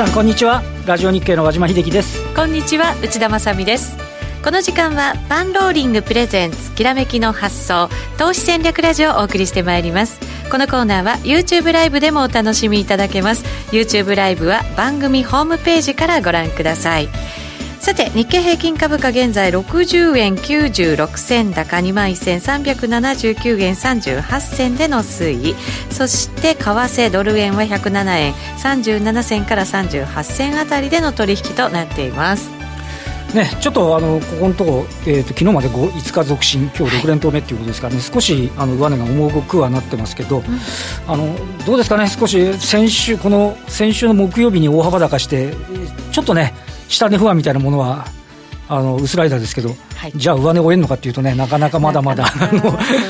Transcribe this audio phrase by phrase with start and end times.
[0.00, 0.62] さんこんにちは。
[0.86, 2.24] ラジオ日経の和島秀樹です。
[2.34, 3.98] こんにちは内田まさです。
[4.42, 10.18] この時間はパンローリングプレゼンツきらめきの発想投資戦略ラジオをお送りしてまいります。
[10.50, 13.44] このコーナーは YouTube ライブでもお楽しみいただけます。
[13.72, 17.08] YouTube ライブは番組ホームページからご覧ください。
[17.80, 25.54] さて日経平均株価現在60円96銭高2万1379円38銭での推移。
[25.90, 32.50] そして為替ドル円は107円37銭から38銭あたりでの取引となっています。
[33.34, 40.44] ね、ちょっとあのここのところ、えーと、昨日まで 5, 5日続伸、今日6連投目ということですからね、少しあの上値が重くはなってますけど、うん、
[41.06, 45.54] あのどうですかね、少し先週、この先週の木曜日に大幅高して、
[46.12, 46.54] ちょっとね、
[46.90, 48.04] 下値不安みたいなものは
[48.68, 52.60] あの薄らいだですけど、はい、じゃあ上値をえるのかっていうとねなかなかまだまだ そう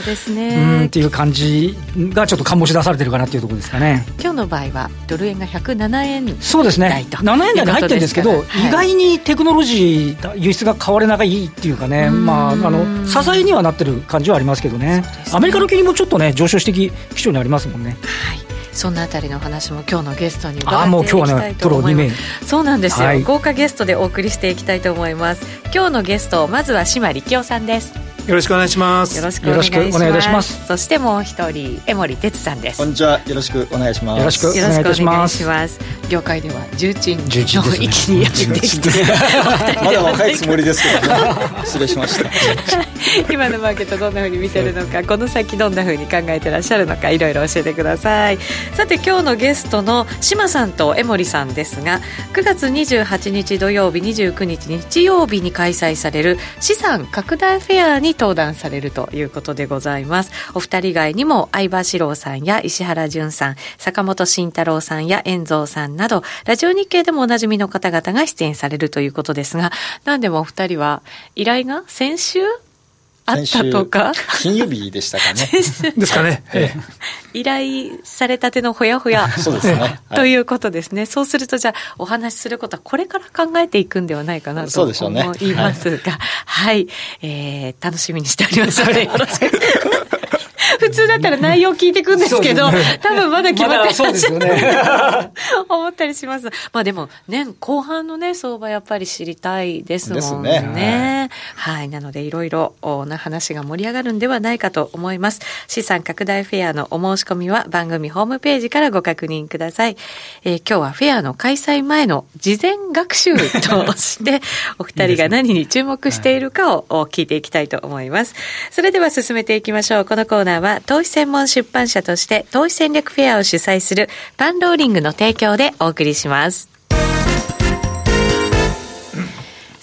[0.06, 0.56] ですね。
[0.56, 4.06] うんっていう感じがちょっと醸し出されてるかなっていうところですかね。
[4.19, 7.06] 今日の場合はドル円が107円そうですね。
[7.11, 17.98] 7円台に入ってるんですけど、はい、意外にテクノロジー輸出が変われないっていうかねまああの支えにはなってる感じはありますけどね、ね、アメリカの金利もちょっとね上昇してき基調にありますもんね。
[18.00, 18.50] はい
[18.81, 25.61] そんなあたりの話も今日のゲストに伺っていきたいと思います、ね、そうなんですよ、はい、豪華ゲストでお送りしていきたいと思います。
[25.72, 29.19] 今日のゲストまずは島力夫さんですよろしくお願いします。
[29.19, 30.64] よろしくお願いします。
[30.64, 32.78] そしてもう一人江森哲さんです。
[32.78, 33.19] こんにちは。
[33.27, 34.19] よろしくお願いします。
[34.20, 35.81] よろしくお願いします。
[36.09, 38.91] 業界では重鎮の域にやってきて。
[39.84, 41.34] まだ若いつもりですけどね。
[41.64, 42.31] 失礼しました
[43.33, 48.39] 今のマーケットどんなふうに見てるのか この先どんなふうに考えてらっしゃるのかいろいろ教えてください。
[48.75, 52.00] さて今日のゲストの島さんと江森さんですが
[52.33, 60.31] 9月28日土曜日29日日曜日に開催される資産拡大フェアに登壇されるということでございます。
[60.54, 69.72] お二人以外にも相葉志郎さんや石原淳さん坂本慎太郎さんや遠蔵さんなどラジオ日経でもおなじみの方々が出演されるということですが
[70.04, 71.03] 何でもお二人は
[71.34, 72.41] 依頼が先週
[73.30, 74.12] あったとか？
[74.41, 75.48] 金曜日でしたかね。
[75.96, 76.72] ですかね、え
[77.34, 79.28] え、依頼されたてのほやほや。
[79.38, 81.06] そうですね、ということですね。
[81.06, 86.10] そうするとじゃあお話しすることはこれから考えていくんではないかなと思いますが、ね、はい、
[86.44, 86.88] はい、
[87.22, 89.04] えー、楽しみにしておりますので。
[89.04, 90.19] よろしく
[90.80, 95.32] 普通だったら内容聞いてくんですけど、ね、多分まだ決まってない、ま、ね、
[95.68, 96.46] 思ったりします。
[96.72, 100.60] まあでも、年後半のね、相場やっぱり知りたいですもんね。
[100.60, 101.88] ねはい、はい。
[101.88, 102.74] なので、いろいろ
[103.06, 105.41] な話が盛り上がるんではないかと思います。
[105.68, 109.97] 資産拡大フェアのお申し込みは番組ホームページからご確認ください。
[110.44, 114.41] えー、今日はフェアの開催前の事前学習として、
[114.78, 118.34] お二人が何に注目しているかを聞いていきたいと思います。
[118.70, 120.04] それでは進めていきましょう。
[120.04, 126.70] このコーナーは投資専門出版社として投資戦略フェアを主催するパンローリングの提供でお送りします。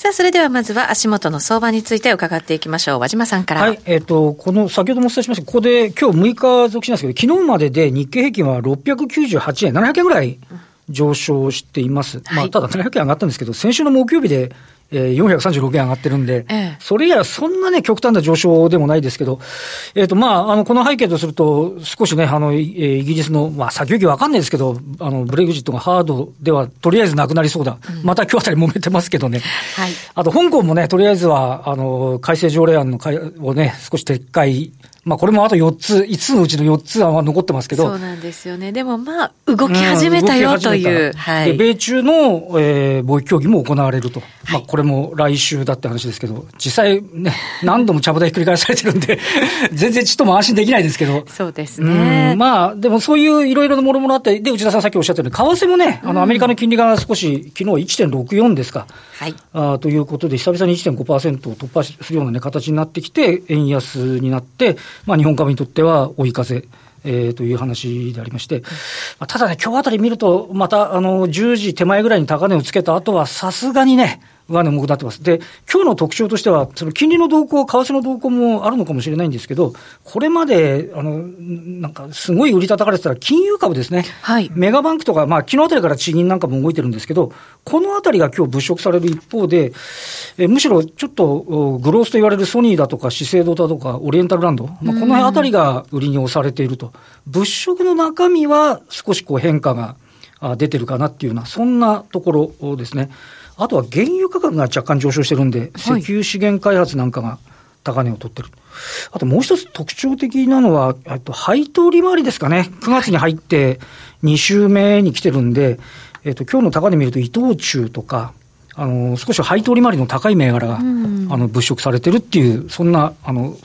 [0.07, 2.99] さあ、それではまずは足元の相場について伺っていきましょう。
[2.99, 3.61] 和島さんから。
[3.61, 10.39] はい、えっ、ー、と、この、先ほどもお伝えしましたここで、今日6日続きなんですけど、昨日までで日経平均は698円、700円ぐらい
[10.87, 12.21] 上昇しています。
[12.31, 14.53] まあ、ただ700円上がったんですけど、先週の木曜日で
[14.91, 19.39] えー、436円上がってるんで、ええ、それ以来はそんなね、極端な上昇でもないですけど、
[19.95, 27.77] えっ、ー、と、まあ、あの、この背景とすると、少しね、あの、えー、イギリスの、まあ、先行きわかんないですけど、あの、ブレグジットがハードでは、とりあえずなくなりそうだ。
[27.89, 29.41] うん、また今日あたり揉めてますけどね。
[29.75, 29.91] はい。
[30.15, 32.99] あと、香港もね、とりあえずは、あの、改正条例案の
[33.41, 34.71] をね、少し撤回
[35.07, 37.87] まあこれもあと4つ、5つのうちの4つは残ってますけど。
[37.87, 38.73] そうなんですよね。
[38.73, 41.13] でもまあ、動き始めたよという。
[41.15, 41.51] はい。
[41.51, 42.11] で、米中の、
[42.59, 44.21] えー、貿易協議も行われると。
[44.51, 49.17] まあこれも来週だって話ですけど、実際ね、何度もちゃぶ台ひっくり返されてるんで、
[49.71, 51.23] 全然ちっとも安心できないですけど。
[51.27, 52.35] そうですね。
[52.37, 58.87] まあ、でもそういういろいろなものもあって、で、内田さんさっきおっしゃったように、為替もね、あの、アメリカの金利が少し、昨日1.64ですか。
[59.19, 59.35] はい。
[59.53, 66.67] あということで、久々に1.5%を突破するようなね、形になってきて、円安になって、まあ日本株にとっては追い風。
[67.05, 68.63] えー、という話でありまして、
[69.27, 75.21] ただね、今日あたり見ると、またあの10時手前ぐらいに高値をつけた後は、さすがにね、上値重くなってます。
[75.23, 75.39] で、
[75.71, 79.73] 今日の特徴としては、その金利の動向、為替の動向もあるのかもしれないんですけど、
[80.03, 84.05] これまで、あの、なんか、すごい売り叩かれてたら、金融株ですね。
[84.21, 84.49] はい。
[84.53, 87.33] メガバンクとか、まあ、昨日あたりから地銀なんかも動いてるんですけど、
[87.63, 89.73] このあたりが今日物色される一方で、
[90.37, 96.93] えむしろちょっと、グロースと言われるソニーだとか、資生堂だとか、オリエンタルランド、まあ、この辺あたりが売りに押されていると。
[97.25, 99.95] 物色の中身は少しこう変化が
[100.55, 103.09] 出てるかなっていうような、そんなところですね。
[103.57, 107.39] あとは原油価格が若干上昇してるんで、石油資源開発なんかが
[107.83, 108.49] 高値を取ってる。
[109.11, 112.69] あともう一つ特徴的なのは、と配当利回りですかね。
[112.81, 113.79] 9月に入って
[114.23, 115.79] 2週目に来てるんで、
[116.23, 118.33] えっ、と、今日の高値見ると伊藤忠とか、
[118.75, 123.57] あの、少し配当利回りの高い銘柄が、あの、物色されてるっていう、そんな、あの、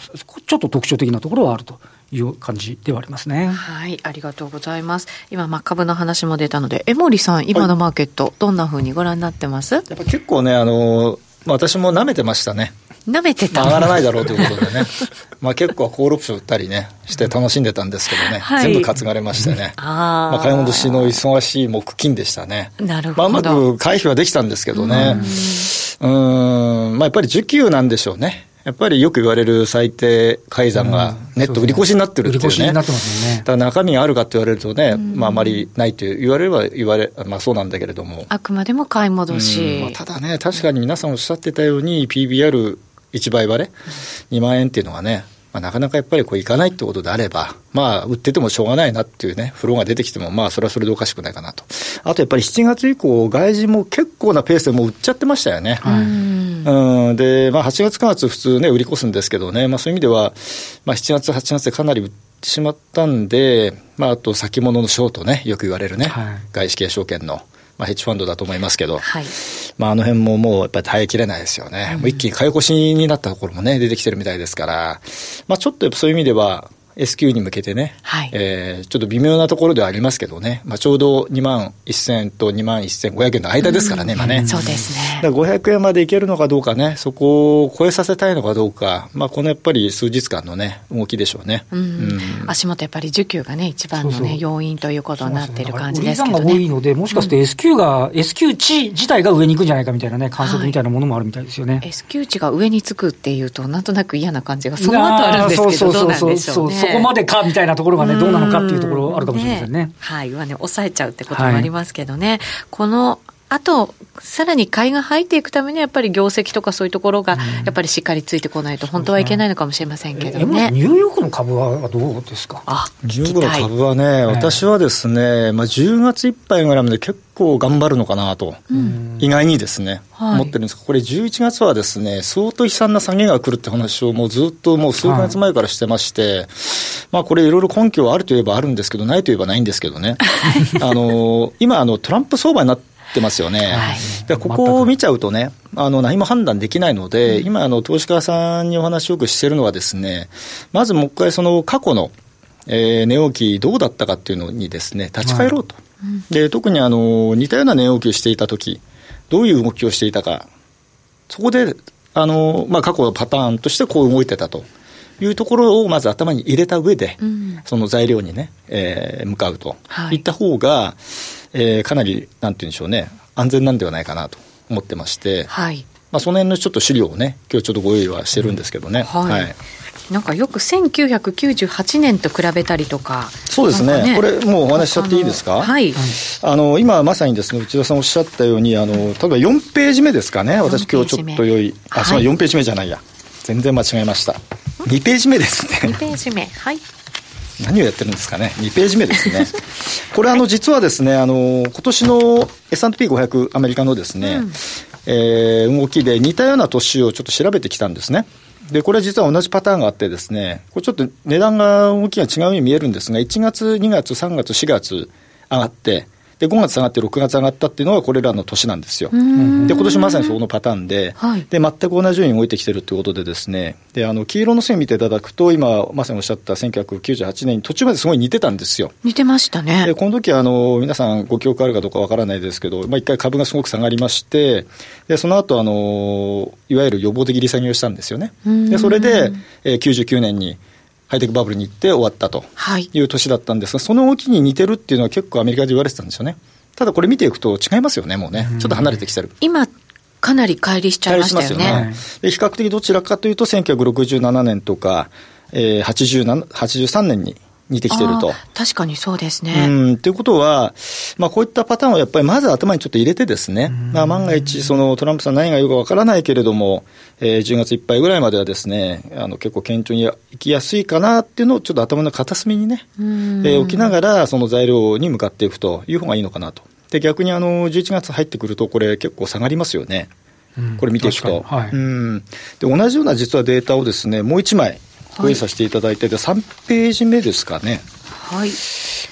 [0.46, 1.80] ちょっと特徴的なところはあると。
[2.12, 3.46] いう感じではありますね。
[3.46, 5.08] はい、ありがとうございます。
[5.30, 9.74] 今、まあ、株の話も出たので、江森さん、今のマーケット、はい、どんなふうにご覧になってます？
[9.74, 12.72] やっぱ結構ね、あの、私も舐めてましたね。
[13.08, 14.86] 舐めてた、上がらないだろうということでね、
[15.40, 22.70] まあ結構、コールオプション売ったりね、して楽しんでたんですけどね、はい、全部担がれましてね、あまあ、買い戻しの忙しい木金でしたね。
[22.78, 23.28] なるほど。
[23.28, 25.16] まあ、うまく回避はできたんですけどね、
[26.00, 28.46] うん、まあやっぱり需給なんでしょうね。
[28.64, 32.46] やっぱりよく言われる最低改ざんがネット売り越しになってるっていうね。
[32.46, 33.38] 売り越しになってますね。
[33.38, 38.26] だから中身があるかって言われるとね、まああまりないと言われれば言われ、まあそうなんだけれども。
[38.28, 39.80] あくまでも買い戻し。
[39.82, 43.70] まあ、ただね、確かに皆さんおっしゃってたように PBR1 倍割れ、
[44.30, 51.64] 2万円っていうのはね、まあ、なかなかやっぱりこういかないってことであれば、まあ、売っててもしょうがないなっていうね、フローが出てきても、まあ、それはそれでおかしくないかなと。
[52.04, 55.78] あとやっぱり7月以降、外人も結構なペースでもう売っちゃってましたよね。
[56.64, 57.16] うん。
[57.16, 60.32] で、まあ、8月、9月、普通ね、売り越すんですけどね、まあ、そういう意味では、
[60.84, 62.10] まあ、7月、8月でかなり売っ
[62.40, 67.42] てしまったんで、まあ、あと先物のショートね、よく言われるね、はい、外資系証券の。
[67.78, 69.24] まあ、ヘッジファンドだと思いますけど、はい、
[69.78, 75.00] まあ、あの辺ももうやっぱり耐えきれないですよね、うん、もう一気に買い越しになったところもね、出てきてるみたいですから、
[75.48, 84.46] まあ、ちょっとそういう意味では、S q に向けてね、はい、えー、ちょっと微妙なところではありますけどね、まあ、ちょうど2万1000円と2万1500円の間ですからね、今ね。
[84.46, 85.20] そうですね。
[85.22, 91.64] だ500円までいけるのかどうかね、そこを超えさせたいのかどうか、まあ、このやっぱり数日間のね、動きでしょうね。
[91.70, 91.80] うん。
[91.80, 96.44] うん、足元やっぱり需給がね、一番のね、そうそう要因ということになっている感じですけどね。
[96.44, 101.76] が多いので、もしかして S q が、うん、S q 値自体が上に行くんじゃないかみたいなね、観測みたいなものもあるみたいですよね。
[101.76, 106.81] はい、S q 値が上につくっていうと、なんとなく嫌な感じがその後あるんですけど、どうなんでしょうね。
[106.86, 109.86] そこまでかみたいなところがね、どうなのかっていうところあるかもしれませんね。
[109.86, 112.30] ねはい、上値、抑えちゃうってこともありますけどね。
[112.30, 112.40] はい、
[112.70, 113.18] この
[113.52, 120.70] あと、さらに買いが入っていくためには、やっぱり業績とかそういうところが、やっぱりしっかりついてこないと、本当はいけないのかもしれませんけどね。
[120.72, 122.62] ニューヨークの株はどうですか？
[122.64, 130.76] あニューヨークの株はね、私はですね、まあ、10月いっぱいぐらいまで結構頑張るのかなと、うん、意外にですね、はい、思ってるんです。
[130.76, 136.46] が、これ、11月はですね、相当悲惨な下げが来るって話を、もうずっともう数か月前からしてまして、はい、
[137.10, 140.16] まあこれ、いろいろ根拠はあるといえばあるんですけど、ないといえばないんですけどね、
[140.80, 143.60] あの今あの、トランプ相場になってってますよね。
[143.60, 150.28] はい、ここを見ちゃうとね、あの何も判断できないので、うん、今あの、投資家さんにお話をよくしてるのはですね、
[150.72, 152.10] まずもう一回その過去の、
[152.66, 155.74] えー、値動きどうだったかっていうのにですね、立ち返ろうと。
[155.74, 155.80] は
[156.30, 158.80] い、で特にあの似たような値動きをしていたとき、
[159.28, 160.48] どういう動きをしていたか、
[161.28, 161.76] そこで
[162.14, 164.64] あの、まあ、過去のパターンとしてこう動いてたと。
[165.20, 170.96] いうところをまず頭に入れた上で、うん、その材料にね、えー、向かうと、はい、いった方が、
[171.52, 174.38] えー、かなり、なんていうんでしょうね、安全なんではないかなと
[174.70, 175.84] 思ってまして、はい。
[176.10, 179.00] まあ、その辺のちょっと資料をね、今日ちょっとご用意はしてるんですけどね。
[179.00, 179.54] うん、はい、はい。
[180.10, 185.94] なんかよく1998年と比べたりとか、そうですね、ねこれ、もうお話しちゃっていいですか、はい、
[186.42, 193.00] あの今まさにですね内田さんおっしゃったように、あの例えば4ページ目ですかね、私、今日ちょっと良い、あ、そう、4ページ目じゃないや、
[193.44, 194.34] 全然間違えました、
[194.80, 195.92] 2ページ目ですね。
[195.92, 196.78] 2ページ目、はい
[197.60, 199.46] 何をやってるんですかね、2ページ目ですね。
[200.14, 204.52] これ、あの、実はですね、あの、今年の S&P500 アメリカのですね、うん、
[205.06, 208.26] えー、動きで似たような年をちょっと調べてきたんですね。
[208.70, 215.08] で、これは実は同じパターンがあってですね、これちょっと値段が動きが違うように見えるんですが、1月、2月、3月、4月
[215.50, 216.06] 上がって、
[216.42, 219.10] で、5月下がって6月上がったっていうのがこれらの年なんですよ。
[219.10, 228.90] で、今年まさにそのパターンで、はい、で、全く同じように動いてきてるということでですね、で、あの、黄色の線見ていただくと、今、まさにおっしゃった1998年に途中まですごい似てたんですよ。
[229.04, 229.86] 似てましたね。
[229.86, 234.66] で、この時あの、皆さんご記憶あるかどうかわからないですけど、まあ一回株がすごく下がりまして、
[235.06, 238.32] で、その後あの、いわゆる予防的利下げをしたんですよね。
[238.44, 239.32] で、それで、
[239.62, 240.56] えー、99年に、
[241.12, 242.42] ハイテクバブルに行って終わったと
[242.94, 246.38] いう年だったんですが、はい、その動きに似てるっていうのは結構アメリカで言われてたんですよね。
[246.74, 248.48] ただこれ見ていくと違いますよね、もうね。
[248.58, 249.30] ちょっと離れてきてる。
[249.42, 249.66] 今、
[250.22, 251.68] かなり乖離しちゃいましたよね。
[251.68, 255.10] よねで比較的どちらかというと、1967年とか、
[255.52, 257.36] えー、83年に
[257.72, 258.32] 似てきてると。
[258.54, 259.66] 確かにそうですね。
[259.68, 259.96] うん。
[259.96, 260.74] ということは、
[261.16, 266.84] まあこういったパターンをやっぱりまず頭にちょっと入れてですね、まあ万が一、そのトランプさん何が言うかわからないけれども、
[267.20, 276.62] えー、10月いっぱいぐらいまではですね、あの結構堅調にいきやすいかなっていうのをちょっと頭の片隅にね、えー、置きながらその材料に向かっていくという方がいいのかなと。
[276.90, 280.08] で、逆にあの、11月入ってくるとこれ結構下がりますよね。
[280.78, 282.18] これ見ていくと、はい、うん
[282.60, 284.78] で同じような実はデータをですねもう1枚
[285.18, 287.80] ご用意させていただいて、はい、3ページ目ですかね、
[288.30, 288.50] はい、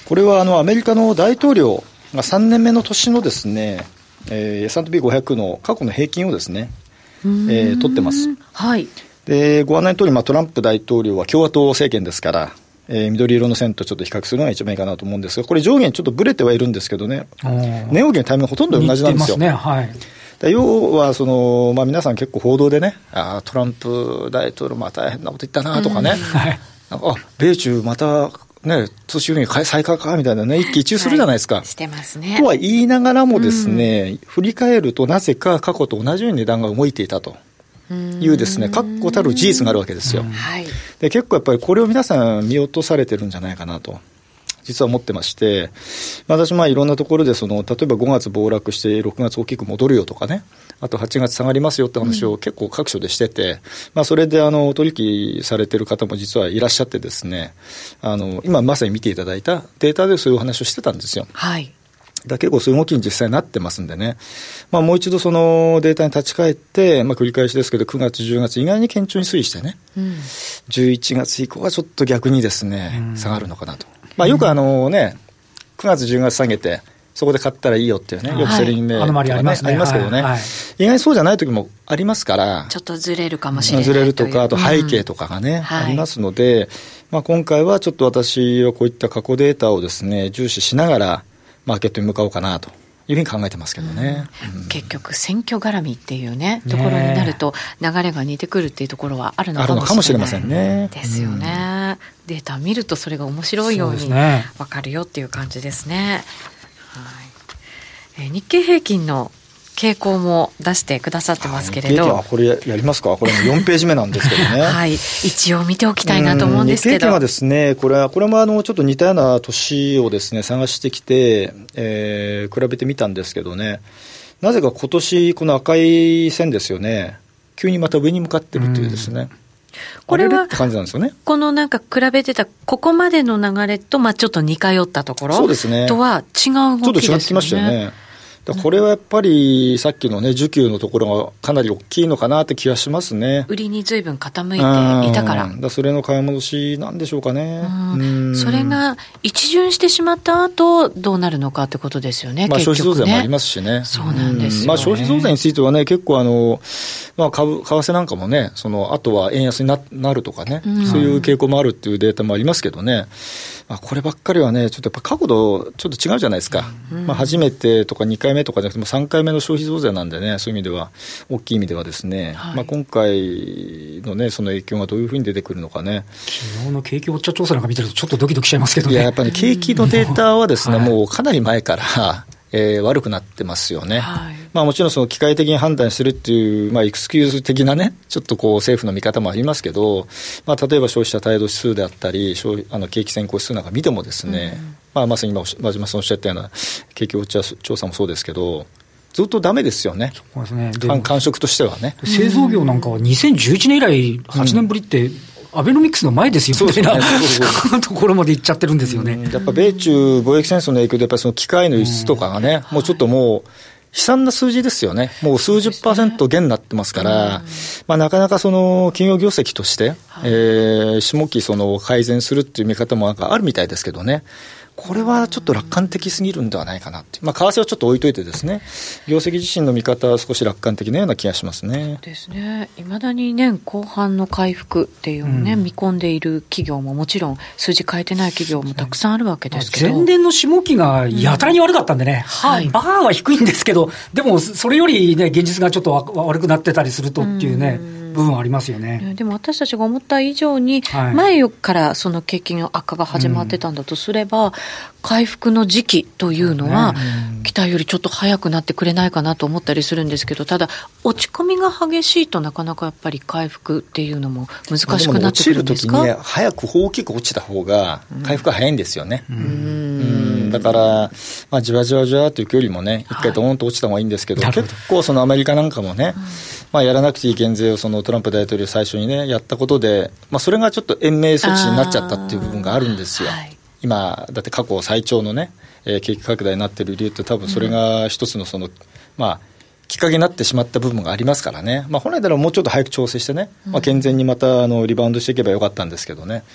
[0.05, 3.85] これはあのアメリカの大統領3年目の年のですね、
[4.29, 6.69] えー、S&P500 の過去の平均をですね、
[7.23, 8.27] えー、取ってます。
[8.53, 8.87] はい。
[9.25, 12.51] で、ご案内の通り、まあ、トランプ大統領は共和党政権ですから、
[12.89, 19.37] えー、緑色の線とちょっと比較するのが一番いいかなと思うんですが、これ上限ちょっとぶれてはいるんですけどね、値動きのタイミングほとんど同じなんですよ。
[19.37, 19.49] ね。
[19.49, 19.89] はい、
[20.49, 26.15] 要はその、まあ、皆さん結構報道でね、あトランプ大統領、まあ大変なこと言ったなとかね、
[26.91, 28.31] うん、あ米中また
[28.63, 31.55] ね、通信運営再開かみたいなね、一喜一憂するじゃないですか。
[31.55, 32.37] はい、してますね。
[32.37, 37.35] とは言いながらもですね、うん、振り返るとなぜか過去と同じように値段が動いていたと。
[38.21, 40.23] いうですね、確固たる事実があるわけですよ。
[40.99, 43.99] で結構やっぱりこれを皆さん見落とされてるんじゃないかなと。
[44.63, 45.69] 実は思ってまして、
[46.27, 50.43] 私、まあいろんなところでその、例えば5月暴落して6月大きく戻るよとかね、
[50.79, 53.59] あと8月下がりますよって話を結構各所でしてて、うん、
[53.95, 57.53] まあそれであの取引されてる方も実はいらっしゃってですね、
[58.01, 61.27] あの、今まさに見ていただいたデータでそういうお話をしてたんですよ。
[61.33, 61.71] はい。
[62.27, 64.17] だ結構そういう動きに実際なってますんでね、
[64.71, 70.13] まあ、もう一度そのデータに立ち返って、まあ、繰り返しですけど、9月、10月、意外に堅調に推移してね、うん、
[70.69, 73.87] 11月以降はちょっと逆にですね、下がるのかなと。
[74.17, 75.17] まあ、よくあのね、
[75.77, 76.81] 9月、10月下げて、
[77.13, 79.23] そこで買ったらいいよっていうね、よくセリング、ね、ありま
[79.55, 80.31] す、ね、ありますけどね、はい。
[80.31, 80.41] はい、
[80.77, 86.69] 意外にそうじゃない時もありますから、ちょっとずれるかもしれないずれるとか、あと背景とかがね、うん、ありますので、
[87.09, 91.23] まあ、今回はちょっと私はこういった過去データをですね、重視しながら、
[91.65, 92.71] マーケットに向かおうかなと。
[93.07, 94.25] いうふうに考えてますけどね、
[94.55, 100.89] うん、結局、選挙絡みっていうね、ところになると、流れが似てくるっていうところはあるのかもしれませんね。
[100.93, 101.41] ですよね、うん、
[102.27, 106.23] データ見ると、それが面白いように分かるよっていう感じですね。
[108.17, 109.31] はい、え日経平均の
[109.75, 114.61] 傾向も出してくださってますけれど、これやりますか、これも4ページ目なんですけどね。
[114.61, 116.95] はい、一応見ておきたいなと思うんですけど。
[116.97, 123.81] 日経はですね、これは、これもあの、ちょっと似たような年をですね、探してきて、えー、比べてみたんですけどね、
[124.41, 127.17] なぜか今年この赤い線ですよね、
[127.55, 129.29] 急にまた上に向かってるっていうですね。
[130.05, 131.13] これは、感じなんですよね。
[131.23, 135.87] このなんか比べてた、ここまでの流れと、まあちょっと似通ったところそうですね。
[135.87, 136.79] とは違う動きですよね。
[136.81, 137.91] ちょっと違ってきましたよね。
[138.45, 143.45] これはやっぱりさっきのね、需給のところがかなり大きいのかなって気がしますね。
[143.47, 145.51] 売りにずいぶん傾いていたから。
[145.55, 147.63] だそれの買い戻しなんでしょうかね。
[148.35, 153.83] それが一巡してしまった後、どうなるのかってことですよね、まあ、消費増税もありますしね。
[153.85, 156.59] そうなんです、ね、まあ、消費増税についてはね、結構あの、
[157.17, 163.05] まあ株、為替なんかもね、その、あとは円安にななるとかね、そういう傾向もあるっていうデータもありますけどね。
[163.71, 170.91] まあ、こればっかりはね、ちょっとやっぱ角度、ちょっと違うじゃないですか、うん、まあ、初めてとか2回目とかじゃなくて、も3回目の消費増税なんでね、そういう意味では、
[171.29, 176.03] 大きい意味ではですね、はい、まあ、今回のね、その影響がどういうふうに出てくるのかね。
[176.11, 178.95] 昨日の景気ウォッチャー調査なんか見てると、ちょっとドキドキしちゃいますけどね。
[178.95, 183.99] いや、やっぱり、ね、景気のデータはですね、もうかなり前から、えー、悪くなってますよね。
[183.99, 190.07] はい、まあもちろんその機械的に判断するっていう、まあエクスキューズ的なね、ちょっとこう政府の見方もありますけど、
[190.45, 192.35] まあ例えば消費者態度指数であったり、
[192.69, 196.51] あの景気先行指数なんか見てもですね、うん、まあまさに今、和島さんおっしゃったような
[196.93, 198.65] 景気ウォッチャー調査もそうですけど、
[199.13, 201.95] ずっとだめですよね、そうですね感触としてはね。
[202.03, 205.09] 製造業なんかは2011年以来、8年ぶりって、
[205.53, 209.29] アベノミクスの前ですよみたいな、ところまでいっちゃってるんですよね。
[209.31, 213.49] やっぱ米中貿易戦争の影響で、やっぱりその機械の輸出とかがね、もうちょっともう、
[213.93, 215.11] 悲惨な数字ですよね。
[215.21, 217.41] もう数十パーセント減になってますから、
[217.87, 224.23] まあなかなかその企業業績として、えー、下期その改善するっていう見方もなんかあるみたいですけどね。
[224.81, 228.61] これはちょっと楽観的すぎるんではないかなって、まあ、為替はちょっと置いといてですね、
[229.07, 231.99] 業績自身の見方は少し楽観的なような気がしますね。
[232.01, 232.67] ですね。
[232.77, 239.93] いまだに年後半の回復っていうのをね、うん、見込んでいる企業ももちろん、数字変えてない企業もたくさんあるわけですけど。
[239.93, 247.77] 前年の下期がやたらに悪かったんでね、うん、はい、バーは低いんですけど、でもそれよりね、現実がちょっと悪くなってたりするとっていうね。
[247.79, 249.13] うん部分ありますよね。
[249.15, 254.53] でも私たちが思った以上に、前からその景気の悪化が始まってたんだとすれば、
[255.01, 256.93] 回復の時期というのは、
[257.43, 260.69] 期待よりちょっと早くなってくれないかなと思ったりするんですけど、ただ、
[261.03, 269.23] 落ち込みが激しいとなかなかやっぱり回復っていうのも難しくなってくるんですか、落ちるときに、早く大きく落ちた方が回復が早いんですよね。
[269.29, 270.51] うん。
[270.51, 271.11] だから、
[271.49, 276.23] まあ、じわじわじわというよりもね、一回ドーンと落ちた方がいいんですけど、はい、結構そのアメリカなんかもね、うん
[276.71, 283.29] まあ、やらなくていい減税をそのトランプ大統領最初にね、やったことで、まあ、それがちょっと延命措置になっちゃったっていう部分があるんですよ。
[283.29, 285.51] はい、今、だって過去最長のね、
[285.85, 288.69] えー、景気拡大になってる理由って多分それが一つのその、
[289.17, 289.39] まあ、
[289.91, 296.45] きっかけになってしまった部分がありますからね、まあ、本来ならもうちょっと早く調整してね、まあ、健全にまたあのリバウンドしていけばよかったんですけどね、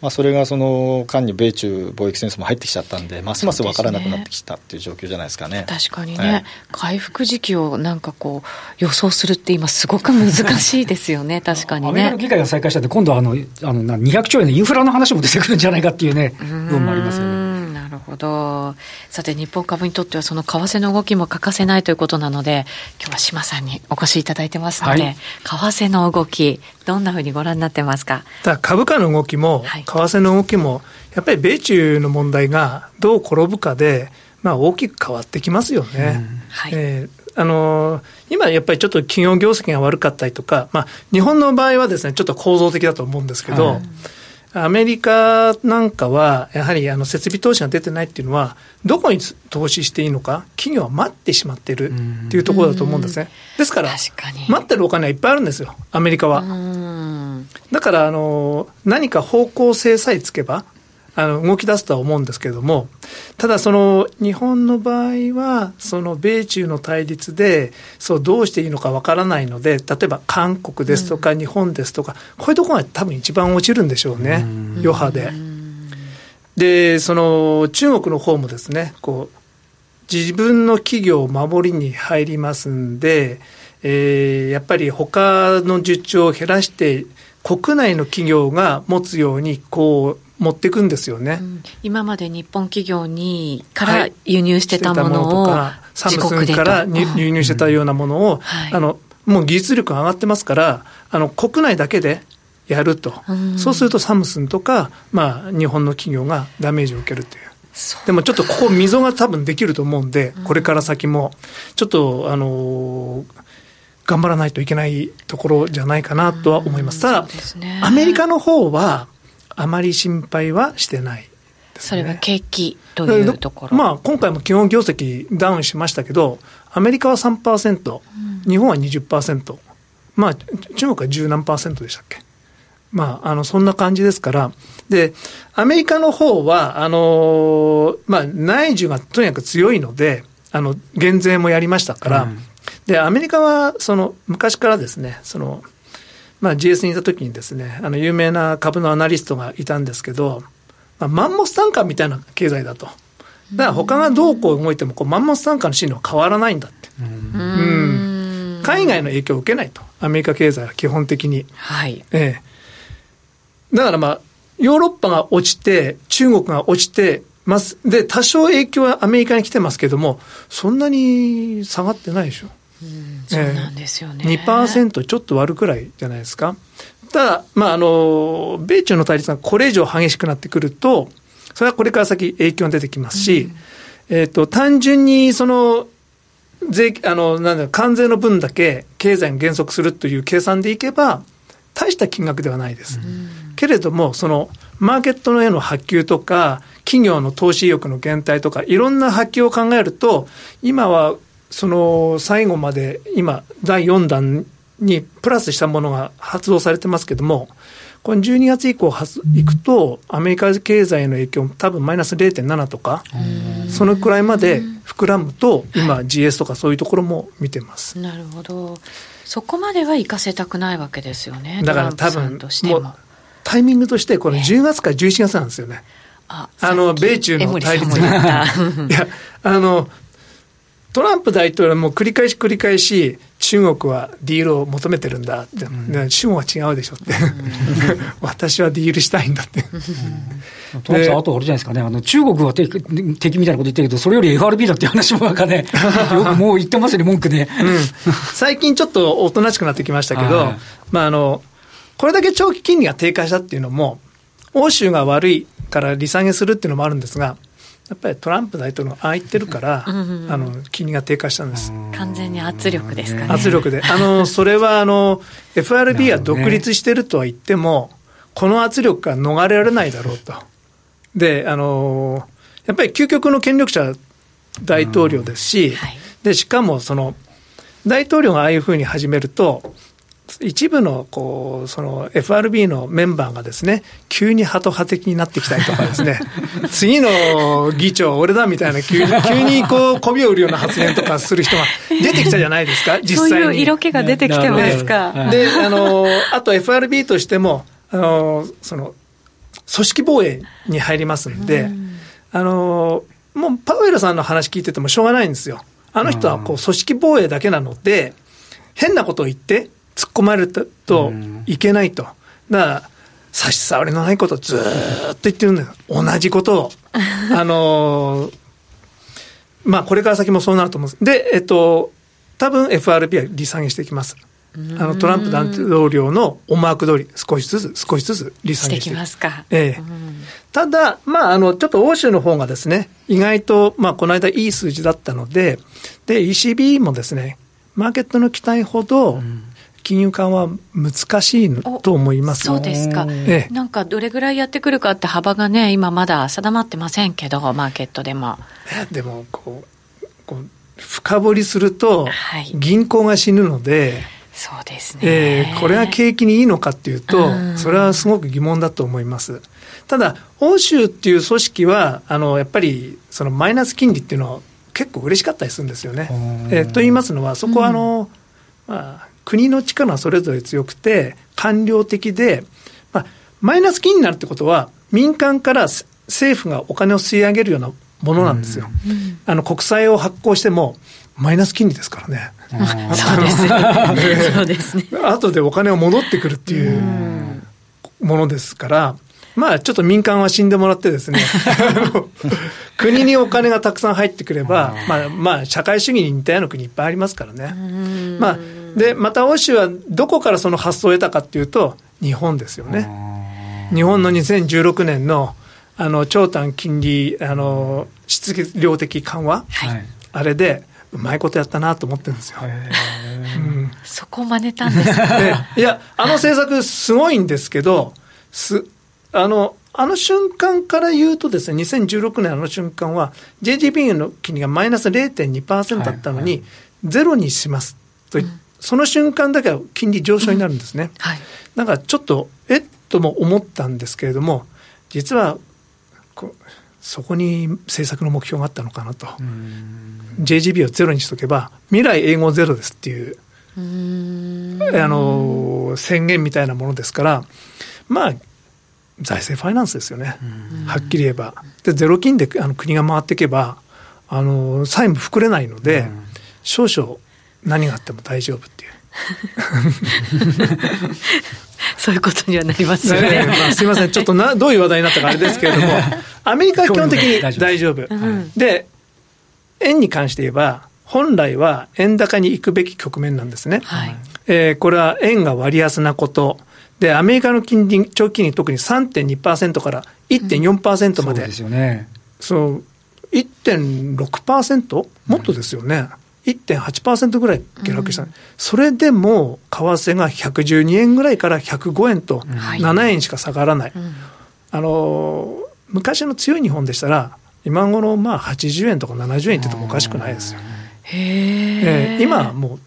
[0.00, 5.58] まあ、それがその間に米中貿易戦争も入ってきちゃったんで、ますます分からなくなってきたっていう状況じゃないですかね。
[5.58, 8.48] ね確かにね、はい、回復時期をなんかこう、
[8.78, 11.88] 予想するって今、すごく難しいですよね、 確かにね。
[11.90, 17.45] アメリカの議会が再開したって、今度はあのあの200兆円のインフラの話も出てくるんじゃないかっていうね、部分もありますよね。
[17.96, 18.74] なるほど。
[19.08, 22.66] さて、日本株にとってはその為替の動きも欠かせないということなので、
[23.00, 28.24] 今日は島さんにお越しいただいてますので、はい、為替の動き、どんなふうにご覧になってますか？
[28.44, 30.82] だ株価の動きも、為替の動きも、
[31.14, 34.10] やっぱり米中の問題がどう転ぶかで、
[34.42, 36.16] まあ、大きく変わってきますよね。
[36.18, 38.00] うんはい、えーあの
[38.30, 43.82] 今やっぱりちょっと企業業績が悪かったりとか、まあ、日本の場合はですね、ちょっと構造的だと思うんですけど、
[44.58, 49.18] アメリカなんかは、やはりあの設備投資が出てないっていうのは、どこに
[49.50, 53.28] 投資していいのか、企業は待ってしまってるっていうところだと思うんですね。
[53.58, 53.90] ですから、
[54.48, 56.42] 待ってるお金はいっぱいあるんですよ、アメリカは。
[57.70, 60.64] だからあの、何か方向性さえつけば、
[61.16, 62.88] あの動き出すとは思うんですけれども、
[63.38, 74.44] ただ、その日本の場合は、その米中の対立で、そうどうしていいのかわからないので、例えば韓国ですとか、日本ですとか、こういうところが多分一番落ちるんでしょうね、
[74.76, 75.32] 余波で。
[76.56, 79.36] で、その中国の方もですね、こう
[80.12, 83.40] 自分の企業を守りに入りますんで、
[83.82, 87.06] えー、やっぱり他の受注を減らして、
[87.42, 102.20] 国内の企業が持つようにこう持っていくんですよね、うん、今まで日本企業にから輸入してたものを、はい、サムスンから輸入してたようなものを、はい、あのもう技術力が上がってますからあの国内だけで
[102.68, 107.46] やると、うん、そうするとサムスンとか、まあ、日本の企業がダメージを受けるという。
[108.06, 111.30] でもちょっとここ溝が多分できると思うんで、これから先も、
[111.74, 113.24] ちょっと、あのー、
[114.06, 117.00] 頑張らないといけないところじゃないかなとは思います。
[117.02, 117.28] ただ、
[117.82, 119.08] アメリカの方は、
[119.56, 121.28] あまり心配はしてない、ね、
[121.78, 126.38] それは景気というところ、まあ、今回も基本業績ダウンしましたけど、
[126.72, 128.00] アメリカは3%、
[128.44, 129.58] うん、日本は20%、
[130.14, 132.18] まあ、中国は十何パーセントでしたっけ？
[132.92, 134.52] まあ、あの、そんな感じですから、
[134.88, 135.12] で、
[135.54, 142.38] アメリカの方は、あの、まあ、内需がとにかく強いので、あの、減税もやりましたから、うん、
[142.86, 145.62] で、アメリカは、その、昔からですね、その、
[146.40, 150.42] まあ、GS にいた時にですね、あの有名な株のアナリストがいたんですけど、
[150.98, 152.86] まあ、マンモス単価みたいな経済だと。
[152.86, 156.88] だから他がどうこう動いてもこうマンモス単価の進路は変わらないんだって。
[157.00, 159.82] うん、海外の影響を受けないと。
[160.00, 161.46] アメリカ経済は基本的に。
[161.54, 162.04] はい。
[162.12, 163.76] ええ。
[163.76, 164.20] だからまあ、
[164.58, 167.78] ヨーロッパが落ちて、中国が落ちてます。
[167.84, 172.48] で、多少影響はアメリカに来てますけども、そんなに下がってないでしょ。
[173.26, 174.24] そうなんですよね。
[174.28, 176.56] えー、2%ちょっと割るくらいじゃないですか。
[177.12, 181.08] ただ、まあ、あの、米中の対立がこれ以上激しくなってくると、
[181.54, 183.50] それはこれから先影響が出てきますし、
[184.10, 185.86] うん、えっ、ー、と、単純にその、
[186.68, 191.22] 税、あの、なんだ関税の分だけ経済が減速するという計算でいけば、
[191.74, 192.98] 大した金額ではないです。
[192.98, 200.28] うん、けれども、その、マーケットのへの波及とか、企業の投資意欲の減退とか、いろんな波及を考えると、
[200.62, 201.16] 今は
[201.50, 204.46] その最後まで今、第4弾
[204.80, 207.48] にプラスしたものが発動されてますけれども、
[208.02, 208.94] これ12月以降
[209.34, 213.02] いくと、アメリカ経済への影響、多分マイナス0.7とか、
[213.68, 217.98] そのくらいまで膨らむと、今、GS とかそういうところも見てます。
[217.98, 218.78] なるほど。
[219.24, 221.62] そこまでは行かせたくないわけですよね。
[221.64, 222.86] だから多分、もう
[223.42, 225.82] タイミングとして、これ10月から11月なんですよね。
[226.28, 227.98] あの、米中の対立。
[227.98, 229.08] いや、
[229.42, 229.88] あの、
[230.96, 237.12] トランプ大統領も繰り返し繰り返し、中国はディールを求めてるんだって、うん、中国は違うでしょって、
[238.22, 239.62] 私はディールしたいんだって。
[240.84, 242.80] トランプさん、あとあれじゃないですかね、あの中国は敵
[243.18, 245.66] 敵みたいなこと言ってるけど、それより FRB だっていう話もなんかね、
[246.14, 247.78] よくもう言ってますよね、文句で、うん。
[248.32, 250.56] 最近ちょっとおとなしくなってきましたけど、はい、
[250.92, 251.42] まああの、
[251.98, 254.00] これだけ長期金利が低下したっていうのも、
[254.54, 257.36] 欧州が悪いから利下げするっていうのもあるんですが、
[257.88, 261.72] やっぱりトランプ大統領ああ言ってるから、うんうん、あの金利が低下したんです。
[261.96, 263.26] 完全に圧力ですかね。
[263.30, 263.80] 圧力で。
[263.86, 265.22] あのそれはあの
[265.54, 267.96] FRB は独立してるとは言っても、ね、
[268.34, 270.34] この圧力が逃れられないだろうと。
[271.14, 272.28] であの
[272.66, 273.92] やっぱり究極の権力者
[274.62, 277.14] 大統領ですし、はい、でしかもその
[277.86, 279.74] 大統領がああいうふうに始めると
[280.40, 286.20] 一部のこうその FRB のメンバーがですね、急にハト派的になってきたりとかですね、
[286.70, 293.44] 次の議長、俺だみたいな、急に急にこう、媚びを売るような発言とかする人が出てきたじゃないですか、 実際に。
[293.44, 295.12] そういう色気が出てきてますか。
[295.12, 298.94] ね、で、あの、あと FRB としても、あの、その、
[299.72, 301.98] 組織防衛に入りますんで、ん
[302.32, 303.02] あの、
[303.34, 305.62] もうパウエルさんの話聞いててもしょうがないんですよ。
[305.92, 308.14] あの人はこう組織防衛だけなので、
[308.74, 311.12] 変なことを言って、突っ込まれると
[311.46, 312.04] いけないと。
[312.04, 312.16] だか
[312.50, 312.90] ら、
[313.32, 315.68] 差し障りのないことをずっと言ってるんだよ。
[315.88, 316.72] 同じことを。
[316.94, 318.32] あのー、
[319.64, 321.04] まあ、これから先もそうなると思うんです。
[321.04, 321.92] で、えっと、
[322.38, 324.16] 多分 FRB は利下げしていきます。
[324.78, 329.44] あのトランプ大統領の思惑通り、少しずつ、少しずつ利下げしていきますか。
[329.50, 329.82] ええ、
[330.50, 335.58] ただ、まあ、あの、ちょっと欧州の方がですね、意外と、まあ、この間いい数字だったので、
[336.06, 337.36] で、ECB もですね、
[337.74, 339.20] マーケットの期待ほど、
[339.86, 342.42] 金融緩和難しいと思います。
[342.42, 348.36] そうですか、ええ、なんかどれぐらいやってくるかって幅がね、今まだ定まってませんけど、マーケットでも。
[348.90, 349.62] でもこ
[350.02, 350.46] うこう
[350.76, 352.08] 深掘りすると、
[352.52, 359.40] 銀行が死ぬので、はいそうですね、えー、これが景気にいいのかっていうと、それはすごく疑問だと思います。
[359.88, 364.40] ただ、欧州っていう組織は、あのやっぱりそのマイナス金利っていうのは
[364.74, 366.08] 結構嬉しかったりするんですよね。
[366.50, 368.10] えー、と言いますのは、そこはあの、
[368.68, 372.44] うん、まあ、国の力はそれぞれ強くて、官僚的で、
[372.92, 373.06] まあ、
[373.42, 375.66] マイナス金になるってことは、民間から
[376.06, 378.68] 政府がお金を吸い上げるようなものなんですよ。
[378.86, 380.76] うん、あの国債を発行しても、
[381.16, 382.30] マイナス金利ですからね。
[382.50, 383.50] そうですね。
[384.32, 384.84] そうですね。
[385.04, 387.42] 後でお金を戻ってくるっていう
[388.00, 388.96] ものですから、
[389.34, 391.18] まあちょっと民間は死んでもらってですね、
[392.78, 397.54] 国にお金がたくさん入ってくれば、まあまあ社会主義に似たような国いっぱいありますからね。
[398.18, 398.38] まあ、
[398.76, 402.88] で、また欧州はどこからその発想を得たかっていうと、日本ですよね。
[403.74, 405.34] 日本の2016年の
[405.78, 412.38] あの長短金利、あの質量的緩和、はい、あれで、うまいことやったなと思ってるんですよ。
[412.42, 415.20] うん、そこ真似たんですか、
[415.56, 417.92] いや、あの政策すごいんですけど、
[418.32, 418.64] す、
[419.12, 423.12] あの、あの瞬間から言うとですね、2016年あの瞬間は、
[423.42, 426.42] JGB の金利がマイナス0.2%だったのに、
[426.84, 427.76] ゼロにします
[428.08, 430.90] と、うん、その瞬間だけは金利上昇になるんですね。
[430.94, 431.18] う んはい、
[431.54, 434.46] なんかちょっと、えっとも思ったんですけれども、
[434.90, 435.38] 実は、
[436.80, 439.08] そこに政策の目標があったのかなと。
[440.20, 443.16] JGB をゼロにしとけば、未来英語ゼロですっていう、
[443.58, 447.24] あの、宣言みたいなものですから、
[447.88, 448.14] まあ、
[449.00, 450.16] 財政ファイナンスですよね。
[450.66, 451.34] はっきり言えば。
[451.64, 453.58] で、ゼロ金であの国が回っていけば、
[454.08, 455.88] あの、債務膨れないので、
[456.42, 456.98] 少々
[457.46, 458.72] 何があっても大丈夫っていう。
[461.78, 463.10] そういうことにはなりますよね。
[463.10, 465.66] ねまあ、すみません、ちょっとなどういう話題になったかあれですけれども、
[466.24, 467.86] アメリカは基本的に大丈夫。
[468.36, 468.66] で、
[469.60, 473.60] 円に関して言えば、本来は円高に行くべき局面なんですね。
[473.64, 476.38] はい、えー、これは円が割安なこと。
[476.80, 481.22] で、アメリカの金利、長期金利特に3.2%から1.4%まで。
[481.22, 481.88] うん、そうですよね。
[482.20, 482.62] そう、
[483.12, 484.86] 1.6%?
[485.06, 485.76] もっとですよね。
[485.76, 485.88] うん
[486.26, 493.94] 1.8%ぐらい下落した、うん、それでも為替が112円ぐらいから105円と7円しか下がらない、うん、
[494.50, 500.40] あの昔の強い日本でしたら今頃まあ80円とか70円って言ってもおかしくないですよ。
[500.92, 502.58] えー、今はも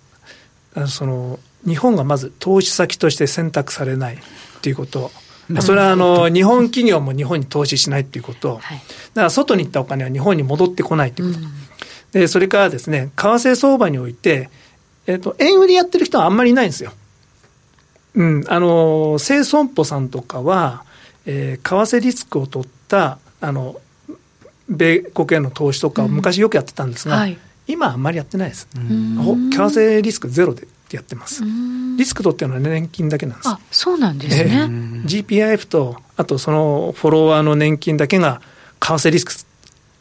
[0.75, 4.17] うその日本がまず投資先として選択されないっ
[4.61, 5.11] ていうこと。
[5.61, 8.83] それはあの日本企業も日本に投資しないっていうこと、はい、だ
[9.15, 11.53] から外に行ったお金は日本に戻ってこないっていうこと、うん、
[12.11, 14.49] でそれからですね為替相場において、
[15.05, 16.91] えーと、円売りやってる人はあんまりいないんですよ。
[18.15, 20.83] うん、あの清損保さんとかは、
[21.25, 23.79] えー、為替リスクを取ったあの
[24.67, 28.67] 米国への投資とかを昔よくやってたんですが、うんはい、今はあんまりやってないです。
[28.73, 31.43] 為替リスクゼロでやってます。
[31.97, 33.49] リスク取ってるのは年金だけなんです。
[33.49, 34.67] あ、そうなんですね。
[35.05, 38.41] GPIF と、あとそのフォロワーの年金だけが
[38.79, 39.33] 為替リスク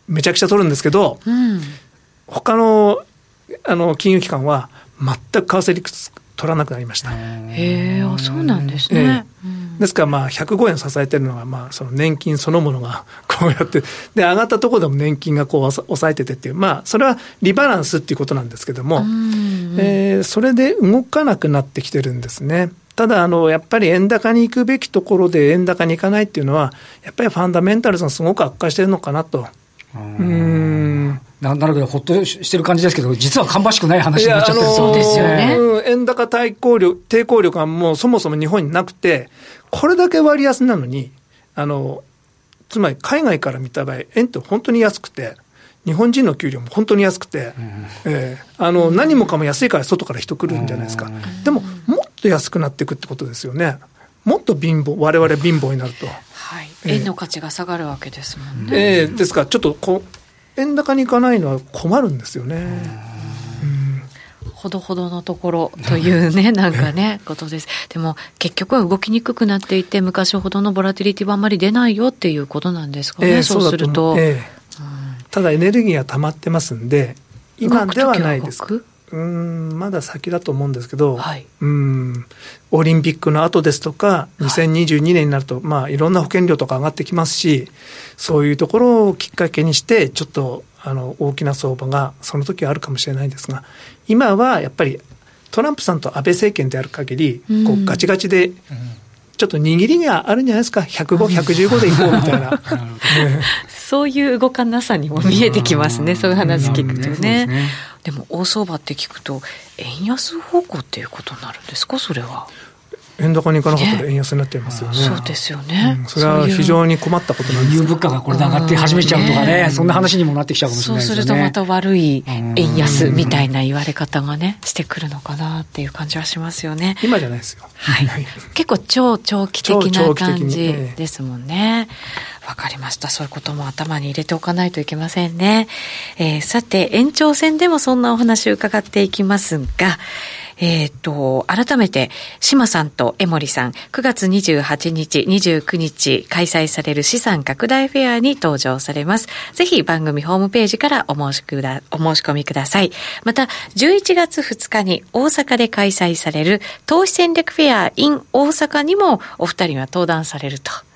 [0.08, 1.60] めちゃくちゃ取るんですけど、うん、
[2.28, 3.02] 他の
[3.64, 4.68] あの金融機関は
[5.00, 7.10] 全く為替リスク取らなくなりました。
[7.10, 9.24] へえ、あ、そうなんですね。
[9.44, 13.80] えーですからまあ105円支えてるのはまあその年金そのものが こうやって
[14.14, 19.04] で上がったところでも年金がこう抑えててっていうまあそれはリバランスっていうことなんですけども、
[19.76, 22.70] えー、それで動かなくなってきてるんですね。
[22.96, 26.72] ただあのやっぱり円高に行くべきところで円高に行かないっていうのは
[27.04, 29.46] やっぱりファンダメンタルズがすごく悪化してるのかなと。
[29.94, 31.20] うん。
[31.40, 35.56] ななるほど、ほっとしてる感じですけど、実は芳しくない話になっちゃってるそうですよね。
[35.86, 39.30] 円高対抗力、抵抗力がもうそもそも日本になくて、
[39.70, 41.10] これだけ割安なのに、
[41.54, 42.02] あの、
[42.68, 45.36] つまり海外から見た場合、円って本当に安くて、
[45.84, 53.78] 日本人の給料も本当に安くて、うん、えー、あの何もかも安いから外から人来るんじゃないですか、うん、でも、もっと安くなっていくってことですよね、
[54.24, 56.06] もっと貧乏、われわれ貧乏になると。
[56.84, 59.00] はい、円の価値が下がるわけですもんね。
[59.00, 60.02] えー、ですから、ちょっとこ
[60.56, 63.08] 円高にいかないのは困るんですよね。
[64.58, 67.68] ほどほどのところというね、 なんかね、ことです。
[67.90, 74.16] でも、結局は動きにくくなっていて、昔ほどのボラティリティはあんまり出ないよっていうことなんですかね、えー、そうすると。
[74.18, 77.14] えーうん、ただ、エネルギーが溜まってますんで、
[77.58, 78.60] 今ではないです。
[79.10, 82.26] うんまだ先だと思うんですけど、はい、うん
[82.70, 87.68] オリンピックの後ですとか、2022年になると、はいまあ、いろんな保険料とか上がってきますし、
[88.16, 93.64] そういうところをきっかけにして、ちょっとあの大きな相場がその時はあるかもしれないですが、
[94.06, 95.00] 今はやっぱり
[95.50, 98.52] トランプさんと安倍政権である限り、こうガチガチで、
[99.38, 102.60] ちょっと握りがあるんじゃないですか、105、115でいこうみたいな。
[103.70, 107.46] そういう動かなさにも見えてきますね、そういう話聞くとね。
[107.46, 107.70] ね。
[108.02, 109.40] でも、大相場って聞くと、
[109.78, 112.48] 円安方向っていうことになるんですか、それは。
[113.20, 114.96] 円高にいかなかったら円安になってますよね。
[114.96, 121.16] そうですよね、うん、それは非常に困ったことなんです輸入物価がこれで上がって始めちゃうとかね、そんな話にもなってきちゃうかもしれないですね。
[121.16, 126.96] そうするとまた悪い円安みたいな言われ方がね、してくるのかなっていう感じはしますよね。
[127.02, 127.64] 今じゃないですよ。
[127.74, 128.08] はい。
[128.54, 131.88] 結構超長期的な感じですもんね。
[132.46, 133.08] わかりました。
[133.08, 135.68] そういうことも頭に入れておかないといけませんね。
[136.16, 139.98] えー、さて、延長戦でもそんなお話を伺っていきますが、
[140.60, 149.28] えっ、と、改めて、島さんと江森さん、9月28日、29日開催される資産拡大フェアに登場されます。
[149.52, 152.90] ぜひ番組ホームページからお申しくだお申し込みください。
[153.24, 160.87] また、11月2日に大阪で開催される投資戦略フェア in 大阪にもお二人は登壇されると。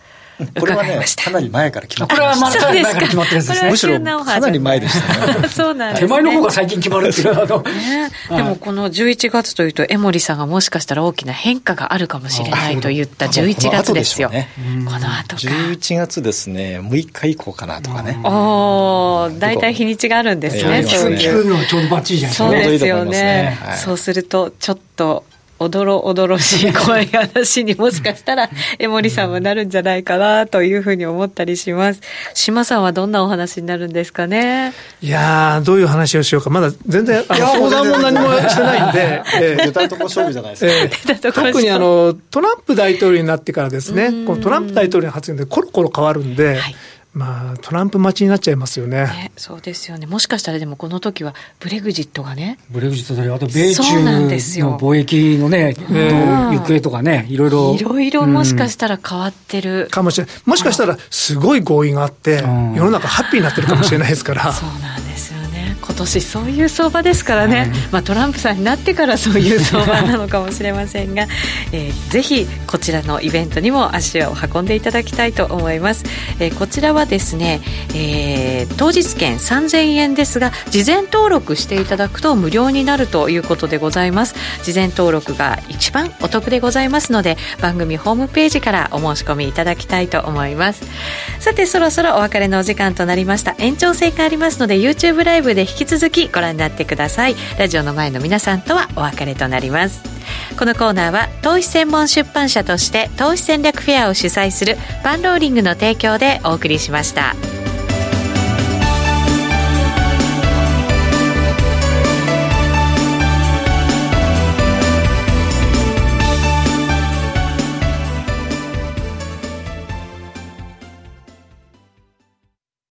[0.58, 3.70] これはね、かなり前から決まってこれはまだ前から決まってるんですね。
[3.70, 5.48] むしろかなり前でしたね。
[5.50, 7.30] そうなんです、ね、手前の方が最近決まるっていう。
[7.30, 14.30] あのね、でもこの11月というと、江森さんがもしかしたら大きな変化があるかもしれないと言った11月ですよ。
[14.30, 14.34] こ
[14.98, 15.42] の後か。
[15.42, 18.18] 11月ですね、6日以降かなとかね。
[18.24, 20.82] お大体日にちがあるんですね。
[20.82, 22.46] そういうのちょうどバッチリじゃないですか。
[22.46, 23.58] そうですよね。
[23.84, 25.24] そうすると、ちょっと、
[25.62, 32.00] おどろおどろしい怖い話にもしかしたら 江森さんはなるんじゃないかなというふうに思ったりします。
[32.34, 34.72] 島さんはどんなお話になるんですかね？
[35.00, 36.50] いやどういう話をしようか。
[36.50, 44.10] まだ全然あの相談も何もしてないんで、えー、出たとこ勝負じゃないですか、えー、特にあのトランプ大統領になってからですね。
[44.26, 46.76] このトランプ大統領の発言でコロコロ変わるんで、はい
[47.14, 57.76] まあ、トランプ待ちになっちゃいますよね、ね、そうですよね、もしかしたらでもこの時はブレグジットがね、ブレグジットで、あと米中の貿易のね、行方とかね、いろいろ。
[57.78, 64.52] いろいろもしかしたら変わってる、うん、かもしれない、もしかしたらすごい合意があって、世の中ハッピーになってるかもしれないですから。
[64.52, 65.41] そうなんですよ
[65.82, 71.26] 今年そういう相場ですからね、はい、まあ、トランプさんになってからそういう相場なのかもしれませんが、
[71.72, 76.04] えー、ぜひこちらのイベントにも足を運んでいただきたいと思います、
[76.38, 77.60] えー、こちらはですね、
[77.94, 84.34] えー、当日券3000円ですが事前登録していただくと無料になるということでございます。
[84.62, 90.82] 事前登録が一番お得でございますので番組ホームページからお申し込みいただきたいと思います。
[91.40, 93.54] さてそろそろお別れのお時間となりました。
[93.58, 100.02] 延長戦がありますので YouTube ライブで引き続きご覧になってくださいラジオの前の皆さんとはお別れとなります
[100.58, 107.61] このコーナーは投資専門出版社として投資戦略フェアを主催するパンローリングの提供でお送りしました。